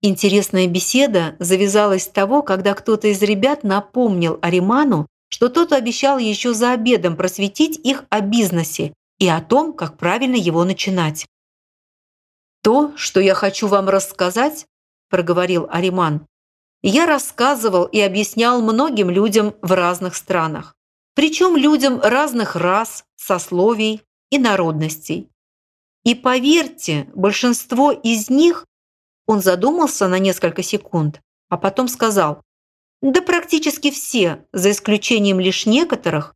Интересная 0.00 0.66
беседа 0.66 1.36
завязалась 1.40 2.04
с 2.04 2.08
того, 2.08 2.42
когда 2.42 2.72
кто-то 2.72 3.08
из 3.08 3.20
ребят 3.20 3.64
напомнил 3.64 4.38
Ариману, 4.40 5.08
что 5.34 5.48
тот 5.48 5.72
обещал 5.72 6.18
еще 6.18 6.54
за 6.54 6.70
обедом 6.70 7.16
просветить 7.16 7.76
их 7.84 8.04
о 8.08 8.20
бизнесе 8.20 8.94
и 9.18 9.26
о 9.26 9.40
том, 9.40 9.72
как 9.72 9.98
правильно 9.98 10.36
его 10.36 10.62
начинать. 10.62 11.26
«То, 12.62 12.96
что 12.96 13.18
я 13.18 13.34
хочу 13.34 13.66
вам 13.66 13.88
рассказать»,– 13.88 14.66
проговорил 15.10 15.66
Ариман,– 15.68 16.24
«я 16.82 17.04
рассказывал 17.04 17.86
и 17.86 17.98
объяснял 17.98 18.62
многим 18.62 19.10
людям 19.10 19.56
в 19.60 19.72
разных 19.72 20.14
странах, 20.14 20.76
причем 21.16 21.56
людям 21.56 22.00
разных 22.00 22.54
рас, 22.54 23.04
сословий 23.16 24.02
и 24.30 24.38
народностей. 24.38 25.30
И 26.04 26.14
поверьте, 26.14 27.10
большинство 27.12 27.90
из 27.90 28.30
них 28.30 28.66
он 29.26 29.42
задумался 29.42 30.06
на 30.06 30.20
несколько 30.20 30.62
секунд, 30.62 31.20
а 31.48 31.56
потом 31.56 31.88
сказал, 31.88 32.43
«Да 33.04 33.20
практически 33.20 33.90
все, 33.90 34.46
за 34.54 34.70
исключением 34.70 35.38
лишь 35.38 35.66
некоторых». 35.66 36.34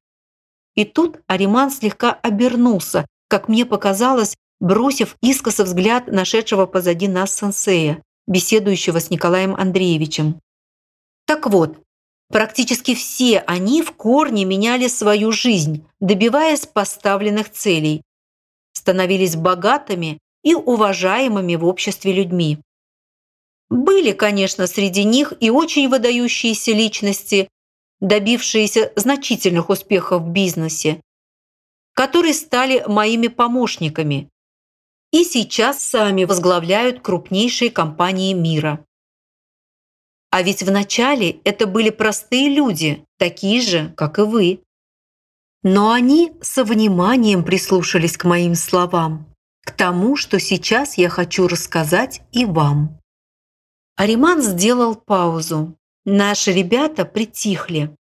И 0.74 0.84
тут 0.84 1.18
Ариман 1.26 1.70
слегка 1.70 2.12
обернулся, 2.12 3.06
как 3.28 3.48
мне 3.48 3.64
показалось, 3.64 4.36
бросив 4.60 5.16
искоса 5.22 5.64
взгляд 5.64 6.08
нашедшего 6.08 6.66
позади 6.66 7.08
нас 7.08 7.34
сенсея, 7.34 8.02
беседующего 8.26 9.00
с 9.00 9.08
Николаем 9.08 9.54
Андреевичем. 9.54 10.42
Так 11.24 11.46
вот, 11.46 11.78
практически 12.28 12.94
все 12.94 13.38
они 13.38 13.80
в 13.80 13.92
корне 13.92 14.44
меняли 14.44 14.88
свою 14.88 15.32
жизнь, 15.32 15.86
добиваясь 16.00 16.66
поставленных 16.66 17.50
целей, 17.50 18.02
становились 18.74 19.36
богатыми 19.36 20.18
и 20.44 20.54
уважаемыми 20.54 21.56
в 21.56 21.64
обществе 21.64 22.12
людьми. 22.12 22.58
Были, 23.70 24.12
конечно, 24.12 24.66
среди 24.66 25.04
них 25.04 25.34
и 25.40 25.50
очень 25.50 25.88
выдающиеся 25.88 26.72
личности, 26.72 27.48
добившиеся 28.00 28.92
значительных 28.96 29.68
успехов 29.68 30.22
в 30.22 30.28
бизнесе, 30.30 31.02
которые 31.94 32.32
стали 32.32 32.84
моими 32.86 33.28
помощниками 33.28 34.30
и 35.10 35.24
сейчас 35.24 35.82
сами 35.82 36.24
возглавляют 36.24 37.00
крупнейшие 37.00 37.70
компании 37.70 38.32
мира. 38.34 38.84
А 40.30 40.42
ведь 40.42 40.62
вначале 40.62 41.40
это 41.44 41.66
были 41.66 41.90
простые 41.90 42.50
люди, 42.50 43.04
такие 43.18 43.62
же, 43.62 43.92
как 43.96 44.18
и 44.18 44.22
вы. 44.22 44.62
Но 45.62 45.90
они 45.90 46.34
со 46.42 46.64
вниманием 46.64 47.42
прислушались 47.42 48.16
к 48.16 48.24
моим 48.24 48.54
словам, 48.54 49.26
к 49.64 49.70
тому, 49.72 50.16
что 50.16 50.38
сейчас 50.38 50.98
я 50.98 51.08
хочу 51.08 51.48
рассказать 51.48 52.20
и 52.32 52.44
вам. 52.44 52.97
Ариман 53.98 54.42
сделал 54.42 54.94
паузу. 54.94 55.76
Наши 56.04 56.52
ребята 56.52 57.04
притихли. 57.04 57.96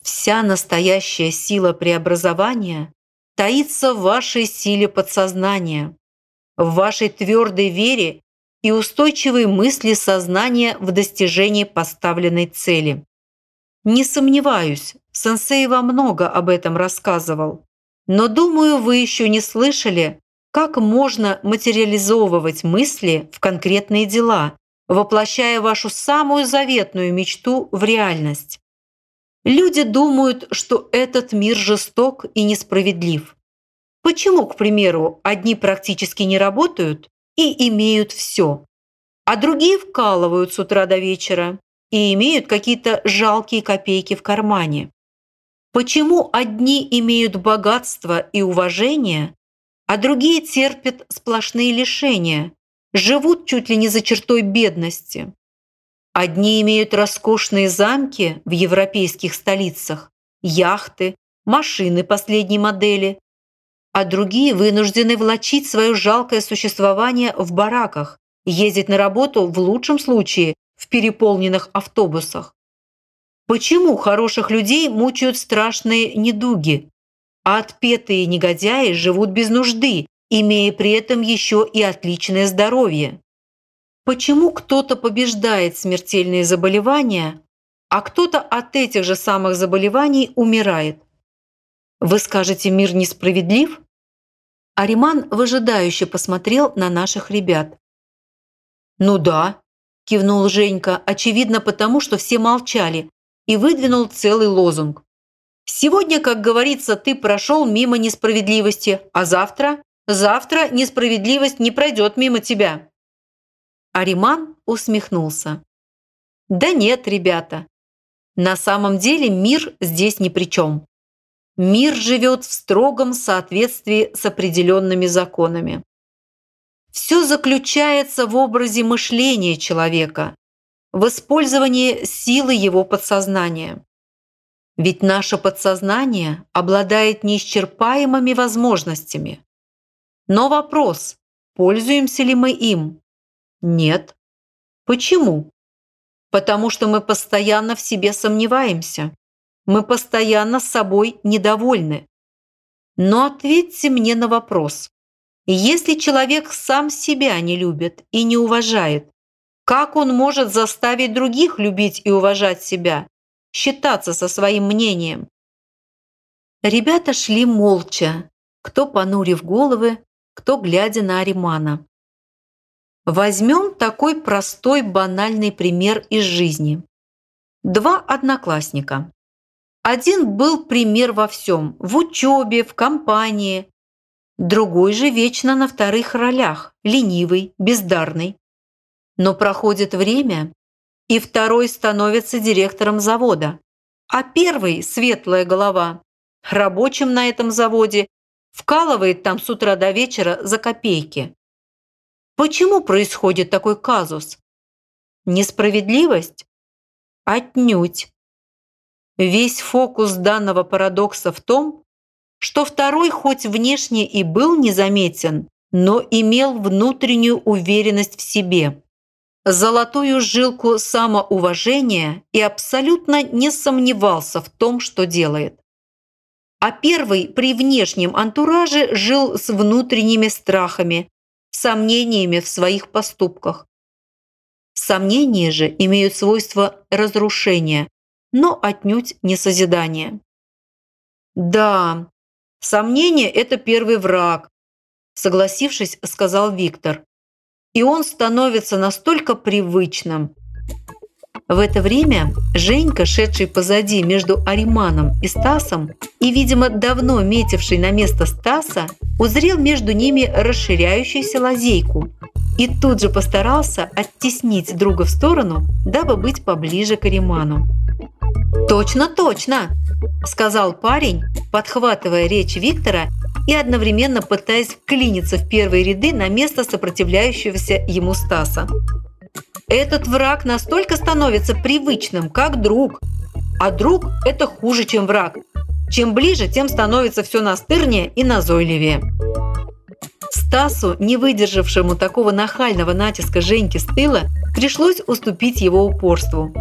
Вся 0.00 0.44
настоящая 0.44 1.32
сила 1.32 1.72
преобразования 1.72 2.92
таится 3.34 3.94
в 3.94 4.02
вашей 4.02 4.46
силе 4.46 4.86
подсознания, 4.86 5.96
в 6.56 6.72
вашей 6.74 7.08
твердой 7.08 7.70
вере 7.70 8.22
и 8.62 8.70
устойчивой 8.70 9.46
мысли 9.46 9.94
сознания 9.94 10.78
в 10.78 10.92
достижении 10.92 11.64
поставленной 11.64 12.46
цели. 12.46 13.04
Не 13.82 14.04
сомневаюсь, 14.04 14.94
сенсей 15.10 15.66
вам 15.66 15.86
много 15.86 16.28
об 16.28 16.48
этом 16.48 16.76
рассказывал, 16.76 17.64
но 18.06 18.28
думаю, 18.28 18.78
вы 18.78 18.98
еще 18.98 19.28
не 19.28 19.40
слышали, 19.40 20.20
как 20.52 20.76
можно 20.76 21.40
материализовывать 21.42 22.62
мысли 22.62 23.28
в 23.32 23.40
конкретные 23.40 24.06
дела, 24.06 24.56
воплощая 24.90 25.60
вашу 25.60 25.88
самую 25.88 26.44
заветную 26.44 27.14
мечту 27.14 27.68
в 27.70 27.84
реальность. 27.84 28.58
Люди 29.44 29.84
думают, 29.84 30.48
что 30.50 30.88
этот 30.90 31.32
мир 31.32 31.56
жесток 31.56 32.26
и 32.34 32.42
несправедлив. 32.42 33.36
Почему, 34.02 34.46
к 34.48 34.56
примеру, 34.56 35.20
одни 35.22 35.54
практически 35.54 36.24
не 36.24 36.38
работают 36.38 37.08
и 37.36 37.68
имеют 37.68 38.10
все, 38.10 38.66
а 39.24 39.36
другие 39.36 39.78
вкалывают 39.78 40.52
с 40.52 40.58
утра 40.58 40.86
до 40.86 40.98
вечера 40.98 41.60
и 41.92 42.12
имеют 42.14 42.48
какие-то 42.48 43.00
жалкие 43.04 43.62
копейки 43.62 44.16
в 44.16 44.24
кармане? 44.24 44.90
Почему 45.72 46.30
одни 46.32 46.86
имеют 46.98 47.36
богатство 47.36 48.18
и 48.18 48.42
уважение, 48.42 49.36
а 49.86 49.98
другие 49.98 50.40
терпят 50.40 51.06
сплошные 51.08 51.72
лишения, 51.72 52.52
живут 52.92 53.46
чуть 53.46 53.68
ли 53.68 53.76
не 53.76 53.88
за 53.88 54.00
чертой 54.00 54.42
бедности. 54.42 55.32
Одни 56.12 56.60
имеют 56.62 56.92
роскошные 56.92 57.68
замки 57.68 58.42
в 58.44 58.50
европейских 58.50 59.34
столицах, 59.34 60.10
яхты, 60.42 61.14
машины 61.44 62.02
последней 62.02 62.58
модели, 62.58 63.18
а 63.92 64.04
другие 64.04 64.54
вынуждены 64.54 65.16
влачить 65.16 65.68
свое 65.68 65.94
жалкое 65.94 66.40
существование 66.40 67.34
в 67.36 67.52
бараках, 67.52 68.18
ездить 68.44 68.88
на 68.88 68.96
работу 68.96 69.46
в 69.46 69.58
лучшем 69.58 69.98
случае 69.98 70.54
в 70.76 70.88
переполненных 70.88 71.70
автобусах. 71.72 72.54
Почему 73.46 73.96
хороших 73.96 74.50
людей 74.50 74.88
мучают 74.88 75.36
страшные 75.36 76.14
недуги, 76.14 76.88
а 77.44 77.58
отпетые 77.58 78.26
негодяи 78.26 78.92
живут 78.92 79.30
без 79.30 79.48
нужды, 79.48 80.06
имея 80.30 80.72
при 80.72 80.92
этом 80.92 81.20
еще 81.20 81.68
и 81.70 81.82
отличное 81.82 82.46
здоровье? 82.46 83.20
Почему 84.04 84.52
кто-то 84.52 84.96
побеждает 84.96 85.76
смертельные 85.76 86.44
заболевания, 86.44 87.42
а 87.90 88.00
кто-то 88.00 88.40
от 88.40 88.74
этих 88.76 89.04
же 89.04 89.16
самых 89.16 89.56
заболеваний 89.56 90.32
умирает? 90.36 91.02
Вы 92.00 92.18
скажете, 92.18 92.70
мир 92.70 92.94
несправедлив? 92.94 93.80
Ариман 94.74 95.28
выжидающе 95.28 96.06
посмотрел 96.06 96.72
на 96.76 96.88
наших 96.88 97.30
ребят. 97.30 97.76
«Ну 98.98 99.18
да»,– 99.18 99.60
кивнул 100.04 100.48
Женька, 100.48 101.02
очевидно 101.04 101.60
потому, 101.60 102.00
что 102.00 102.16
все 102.16 102.38
молчали, 102.38 103.10
и 103.46 103.56
выдвинул 103.56 104.06
целый 104.06 104.46
лозунг. 104.46 105.02
«Сегодня, 105.66 106.20
как 106.20 106.40
говорится, 106.40 106.96
ты 106.96 107.14
прошел 107.14 107.66
мимо 107.66 107.98
несправедливости, 107.98 109.00
а 109.12 109.24
завтра? 109.24 109.82
Завтра 110.12 110.68
несправедливость 110.70 111.60
не 111.60 111.70
пройдет 111.70 112.16
мимо 112.16 112.40
тебя». 112.40 112.88
Ариман 113.92 114.56
усмехнулся. 114.66 115.62
«Да 116.48 116.72
нет, 116.72 117.06
ребята, 117.06 117.68
на 118.34 118.56
самом 118.56 118.98
деле 118.98 119.30
мир 119.30 119.74
здесь 119.80 120.18
ни 120.18 120.28
при 120.28 120.44
чем. 120.44 120.84
Мир 121.56 121.94
живет 121.94 122.44
в 122.44 122.52
строгом 122.52 123.14
соответствии 123.14 124.10
с 124.14 124.26
определенными 124.26 125.06
законами. 125.06 125.84
Все 126.90 127.24
заключается 127.24 128.26
в 128.26 128.34
образе 128.34 128.82
мышления 128.82 129.56
человека, 129.56 130.34
в 130.92 131.06
использовании 131.06 132.04
силы 132.04 132.54
его 132.54 132.82
подсознания. 132.82 133.84
Ведь 134.76 135.02
наше 135.02 135.38
подсознание 135.38 136.44
обладает 136.52 137.22
неисчерпаемыми 137.22 138.32
возможностями. 138.32 139.44
Но 140.30 140.48
вопрос, 140.48 141.16
пользуемся 141.56 142.22
ли 142.22 142.36
мы 142.36 142.52
им? 142.52 143.02
Нет. 143.62 144.14
Почему? 144.84 145.50
Потому 146.30 146.70
что 146.70 146.86
мы 146.86 147.00
постоянно 147.00 147.74
в 147.74 147.80
себе 147.80 148.12
сомневаемся. 148.12 149.12
Мы 149.66 149.82
постоянно 149.82 150.60
с 150.60 150.68
собой 150.68 151.18
недовольны. 151.24 152.06
Но 152.96 153.24
ответьте 153.24 153.90
мне 153.90 154.14
на 154.14 154.28
вопрос. 154.28 154.92
Если 155.46 155.98
человек 155.98 156.52
сам 156.52 156.90
себя 156.90 157.40
не 157.40 157.56
любит 157.56 158.04
и 158.12 158.22
не 158.22 158.36
уважает, 158.36 159.10
как 159.64 159.96
он 159.96 160.14
может 160.14 160.54
заставить 160.54 161.12
других 161.12 161.58
любить 161.58 162.02
и 162.04 162.12
уважать 162.12 162.62
себя, 162.62 163.08
считаться 163.52 164.14
со 164.14 164.28
своим 164.28 164.66
мнением? 164.66 165.26
Ребята 166.62 167.14
шли 167.14 167.46
молча, 167.46 168.30
кто 168.62 168.86
понурив 168.86 169.42
головы, 169.42 169.98
кто 170.34 170.56
глядя 170.56 171.02
на 171.02 171.20
Аримана. 171.20 171.86
Возьмем 173.04 173.74
такой 173.74 174.20
простой 174.20 174.82
банальный 174.82 175.50
пример 175.50 176.06
из 176.10 176.24
жизни. 176.24 176.82
Два 177.62 177.98
одноклассника. 177.98 179.10
Один 179.82 180.36
был 180.36 180.64
пример 180.64 181.12
во 181.12 181.26
всем– 181.26 181.76
в 181.78 181.96
учебе, 181.96 182.62
в 182.62 182.74
компании. 182.74 183.70
Другой 184.38 184.92
же 184.92 185.10
вечно 185.10 185.56
на 185.56 185.68
вторых 185.68 186.14
ролях– 186.14 186.74
ленивый, 186.84 187.54
бездарный. 187.58 188.36
Но 189.16 189.34
проходит 189.34 189.94
время, 189.94 190.52
и 191.08 191.18
второй 191.18 191.68
становится 191.68 192.38
директором 192.38 193.00
завода. 193.00 193.58
А 194.08 194.22
первый– 194.22 194.82
светлая 194.84 195.44
голова, 195.44 196.02
рабочим 196.48 197.14
на 197.14 197.28
этом 197.28 197.50
заводе, 197.50 198.08
вкалывает 198.52 199.22
там 199.22 199.38
с 199.38 199.48
утра 199.50 199.76
до 199.76 199.90
вечера 199.90 200.38
за 200.42 200.58
копейки. 200.58 201.34
Почему 202.36 202.82
происходит 202.82 203.50
такой 203.50 203.80
казус? 203.80 204.38
Несправедливость? 205.26 206.46
Отнюдь. 207.24 208.08
Весь 209.18 209.60
фокус 209.60 210.14
данного 210.14 210.64
парадокса 210.64 211.32
в 211.32 211.40
том, 211.40 211.84
что 212.38 212.64
второй 212.64 213.10
хоть 213.10 213.44
внешне 213.44 214.06
и 214.06 214.22
был 214.22 214.56
незаметен, 214.58 215.48
но 215.72 216.02
имел 216.10 216.58
внутреннюю 216.58 217.38
уверенность 217.40 218.18
в 218.18 218.22
себе, 218.22 218.82
золотую 219.44 220.20
жилку 220.20 220.78
самоуважения 220.78 222.24
и 222.32 222.40
абсолютно 222.40 223.22
не 223.22 223.50
сомневался 223.50 224.40
в 224.40 224.48
том, 224.48 224.80
что 224.80 225.06
делает. 225.06 225.59
А 226.60 226.72
первый 226.72 227.26
при 227.26 227.54
внешнем 227.54 228.14
антураже 228.14 228.94
жил 228.94 229.38
с 229.38 229.48
внутренними 229.48 230.28
страхами, 230.28 231.08
сомнениями 231.50 232.40
в 232.40 232.48
своих 232.48 232.90
поступках. 232.90 233.66
Сомнения 234.74 235.50
же 235.50 235.74
имеют 235.78 236.14
свойство 236.14 236.84
разрушения, 236.90 237.88
но 238.32 238.58
отнюдь 238.62 239.16
не 239.22 239.36
созидание. 239.36 240.20
«Да, 241.34 242.10
сомнение– 242.60 243.30
это 243.32 243.56
первый 243.56 243.96
враг»,– 243.96 244.50
согласившись, 245.14 245.98
сказал 246.04 246.54
Виктор. 246.54 247.04
«И 247.72 247.82
он 247.82 248.04
становится 248.04 248.76
настолько 248.76 249.34
привычным». 249.34 250.34
В 251.50 251.58
это 251.58 251.82
время 251.82 252.32
Женька, 252.54 253.04
шедший 253.04 253.48
позади 253.48 254.04
между 254.04 254.40
Ариманом 254.46 255.20
и 255.20 255.26
Стасом 255.26 255.90
и, 256.20 256.30
видимо, 256.30 256.68
давно 256.68 257.20
метивший 257.22 257.78
на 257.78 257.90
место 257.90 258.24
Стаса, 258.24 258.86
узрел 259.18 259.58
между 259.58 259.90
ними 259.90 260.32
расширяющуюся 260.32 261.40
лазейку 261.40 262.08
и 262.56 262.68
тут 262.68 263.00
же 263.00 263.08
постарался 263.08 263.90
оттеснить 263.96 264.76
друга 264.76 265.04
в 265.04 265.10
сторону, 265.10 265.66
дабы 265.84 266.16
быть 266.16 266.44
поближе 266.44 266.96
к 266.96 267.06
Ариману. 267.06 267.66
«Точно, 268.68 269.08
точно!»– 269.08 269.70
сказал 270.24 270.72
парень, 270.72 271.24
подхватывая 271.50 272.28
речь 272.28 272.54
Виктора 272.54 273.08
и 273.48 273.54
одновременно 273.54 274.22
пытаясь 274.22 274.68
вклиниться 274.68 275.36
в 275.36 275.48
первые 275.48 275.82
ряды 275.82 276.12
на 276.12 276.28
место 276.28 276.62
сопротивляющегося 276.62 277.84
ему 277.88 278.14
Стаса. 278.14 278.68
«Этот 279.70 280.08
враг 280.08 280.44
настолько 280.44 280.96
становится 280.96 281.54
привычным, 281.54 282.28
как 282.28 282.60
друг. 282.60 283.00
А 283.60 283.70
друг– 283.70 284.06
это 284.26 284.46
хуже, 284.46 284.84
чем 284.84 285.06
враг. 285.06 285.36
Чем 285.90 286.12
ближе, 286.12 286.48
тем 286.48 286.68
становится 286.68 287.22
все 287.22 287.40
настырнее 287.40 288.08
и 288.08 288.24
назойливее». 288.24 289.00
Стасу, 290.30 290.96
не 290.98 291.16
выдержавшему 291.16 291.94
такого 291.94 292.32
нахального 292.32 292.92
натиска 292.92 293.40
Женьки 293.40 293.78
с 293.78 293.84
тыла, 293.84 294.22
пришлось 294.54 295.00
уступить 295.06 295.60
его 295.60 295.84
упорству. 295.84 296.52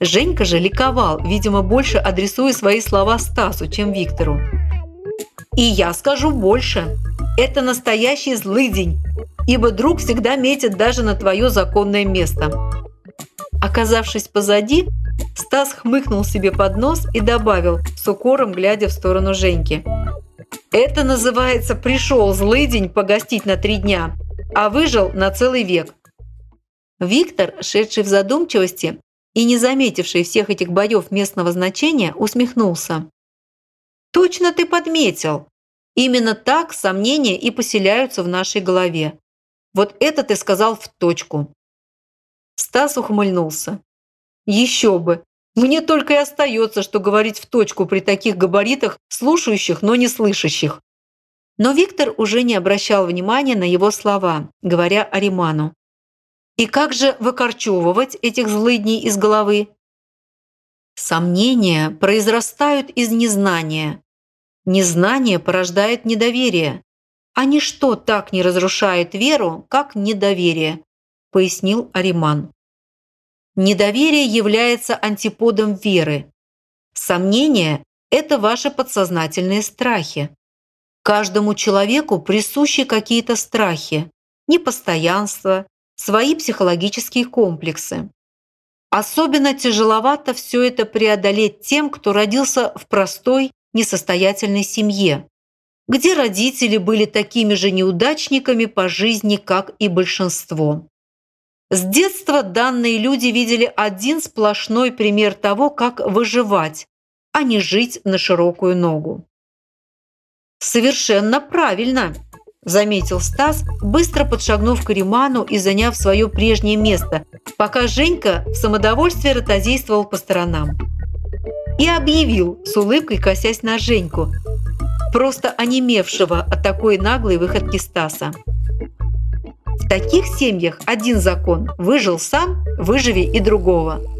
Женька 0.00 0.44
же 0.44 0.58
ликовал, 0.58 1.20
видимо, 1.20 1.62
больше 1.62 1.98
адресуя 1.98 2.52
свои 2.52 2.80
слова 2.80 3.18
Стасу, 3.18 3.68
чем 3.68 3.92
Виктору. 3.92 4.40
«И 5.56 5.62
я 5.62 5.92
скажу 5.92 6.30
больше. 6.30 6.96
Это 7.38 7.62
настоящий 7.62 8.34
злыдень, 8.34 9.00
ибо 9.46 9.70
друг 9.70 10.00
всегда 10.00 10.36
метит 10.36 10.76
даже 10.76 11.02
на 11.02 11.14
твое 11.14 11.50
законное 11.50 12.04
место». 12.04 12.52
Оказавшись 13.62 14.28
позади, 14.28 14.88
Стас 15.36 15.72
хмыкнул 15.72 16.24
себе 16.24 16.52
под 16.52 16.76
нос 16.76 17.06
и 17.12 17.20
добавил, 17.20 17.78
с 17.96 18.06
укором 18.06 18.52
глядя 18.52 18.88
в 18.88 18.92
сторону 18.92 19.34
Женьки. 19.34 19.84
«Это 20.70 21.04
называется 21.04 21.74
«пришел 21.74 22.32
злыдень 22.34 22.88
погостить 22.88 23.46
на 23.46 23.56
три 23.56 23.76
дня, 23.76 24.14
а 24.54 24.70
выжил 24.70 25.10
на 25.12 25.30
целый 25.30 25.62
век». 25.62 25.94
Виктор, 27.00 27.54
шедший 27.60 28.02
в 28.02 28.06
задумчивости, 28.06 28.98
и, 29.34 29.44
не 29.44 29.58
заметивший 29.58 30.22
всех 30.22 30.50
этих 30.50 30.70
боев 30.70 31.10
местного 31.10 31.50
значения, 31.52 32.14
усмехнулся. 32.14 33.06
«Точно 34.14 34.52
ты 34.52 34.64
подметил! 34.64 35.48
Именно 35.96 36.36
так 36.36 36.72
сомнения 36.72 37.36
и 37.38 37.50
поселяются 37.50 38.22
в 38.22 38.28
нашей 38.28 38.60
голове. 38.60 39.18
Вот 39.74 39.96
это 39.98 40.22
ты 40.22 40.36
сказал 40.36 40.76
в 40.76 40.86
точку». 40.98 41.52
Стас 42.54 42.96
ухмыльнулся. 42.96 43.80
«Еще 44.46 45.00
бы! 45.00 45.24
Мне 45.56 45.80
только 45.80 46.12
и 46.12 46.16
остается, 46.16 46.82
что 46.82 47.00
говорить 47.00 47.40
в 47.40 47.46
точку 47.46 47.86
при 47.86 47.98
таких 47.98 48.36
габаритах, 48.36 48.98
слушающих, 49.08 49.82
но 49.82 49.96
не 49.96 50.06
слышащих». 50.06 50.80
Но 51.58 51.72
Виктор 51.72 52.14
уже 52.16 52.42
не 52.42 52.54
обращал 52.54 53.06
внимания 53.06 53.56
на 53.56 53.68
его 53.68 53.90
слова, 53.90 54.48
говоря 54.62 55.02
Ариману. 55.02 55.74
И 56.56 56.66
как 56.66 56.92
же 56.92 57.16
выкорчевывать 57.18 58.16
этих 58.22 58.48
злыдней 58.48 59.00
из 59.00 59.16
головы? 59.16 59.70
Сомнения 60.94 61.90
произрастают 61.90 62.90
из 62.90 63.10
незнания. 63.10 64.03
Незнание 64.64 65.38
порождает 65.38 66.04
недоверие. 66.04 66.82
А 67.34 67.44
ничто 67.44 67.96
так 67.96 68.32
не 68.32 68.42
разрушает 68.42 69.14
веру, 69.14 69.66
как 69.68 69.94
недоверие, 69.94 70.82
пояснил 71.30 71.90
Ариман. 71.92 72.52
Недоверие 73.56 74.24
является 74.24 74.96
антиподом 74.96 75.74
веры. 75.74 76.32
Сомнение– 76.94 77.82
это 78.10 78.38
ваши 78.38 78.70
подсознательные 78.70 79.62
страхи. 79.62 80.30
Каждому 81.02 81.54
человеку 81.54 82.20
присущи 82.20 82.84
какие-то 82.84 83.36
страхи, 83.36 84.10
непостоянство, 84.46 85.66
свои 85.96 86.34
психологические 86.34 87.26
комплексы. 87.26 88.10
Особенно 88.90 89.54
тяжеловато 89.54 90.34
все 90.34 90.62
это 90.62 90.86
преодолеть 90.86 91.60
тем, 91.60 91.90
кто 91.90 92.12
родился 92.12 92.72
в 92.76 92.86
простой, 92.86 93.50
несостоятельной 93.74 94.62
семье, 94.62 95.28
где 95.86 96.14
родители 96.14 96.78
были 96.78 97.04
такими 97.04 97.54
же 97.54 97.70
неудачниками 97.70 98.64
по 98.64 98.88
жизни, 98.88 99.36
как 99.36 99.72
и 99.78 99.88
большинство. 99.88 100.88
С 101.70 101.82
детства 101.82 102.42
данные 102.42 102.98
люди 102.98 103.26
видели 103.26 103.70
один 103.76 104.22
сплошной 104.22 104.92
пример 104.92 105.34
того, 105.34 105.70
как 105.70 106.00
выживать, 106.00 106.86
а 107.32 107.42
не 107.42 107.60
жить 107.60 108.00
на 108.04 108.16
широкую 108.16 108.76
ногу. 108.76 109.26
«Совершенно 110.60 111.40
правильно», 111.40 112.14
заметил 112.64 113.20
Стас, 113.20 113.64
быстро 113.82 114.24
подшагнув 114.24 114.84
к 114.84 114.90
Риману 114.90 115.42
и 115.42 115.58
заняв 115.58 115.96
свое 115.96 116.28
прежнее 116.28 116.76
место, 116.76 117.24
пока 117.56 117.86
Женька 117.86 118.44
в 118.46 118.54
самодовольстве 118.54 119.32
ротозействовал 119.32 120.04
по 120.04 120.16
сторонам. 120.16 120.70
И 121.78 121.88
объявил, 121.88 122.58
с 122.64 122.76
улыбкой 122.76 123.18
косясь 123.18 123.62
на 123.62 123.78
Женьку, 123.78 124.32
просто 125.12 125.50
онемевшего 125.50 126.40
от 126.40 126.62
такой 126.62 126.98
наглой 126.98 127.36
выходки 127.36 127.76
Стаса. 127.76 128.32
В 129.64 129.88
таких 129.88 130.26
семьях 130.26 130.78
один 130.86 131.20
закон– 131.20 131.70
выжил 131.78 132.18
сам, 132.18 132.64
выживи 132.78 133.20
и 133.20 133.40
другого– 133.40 134.00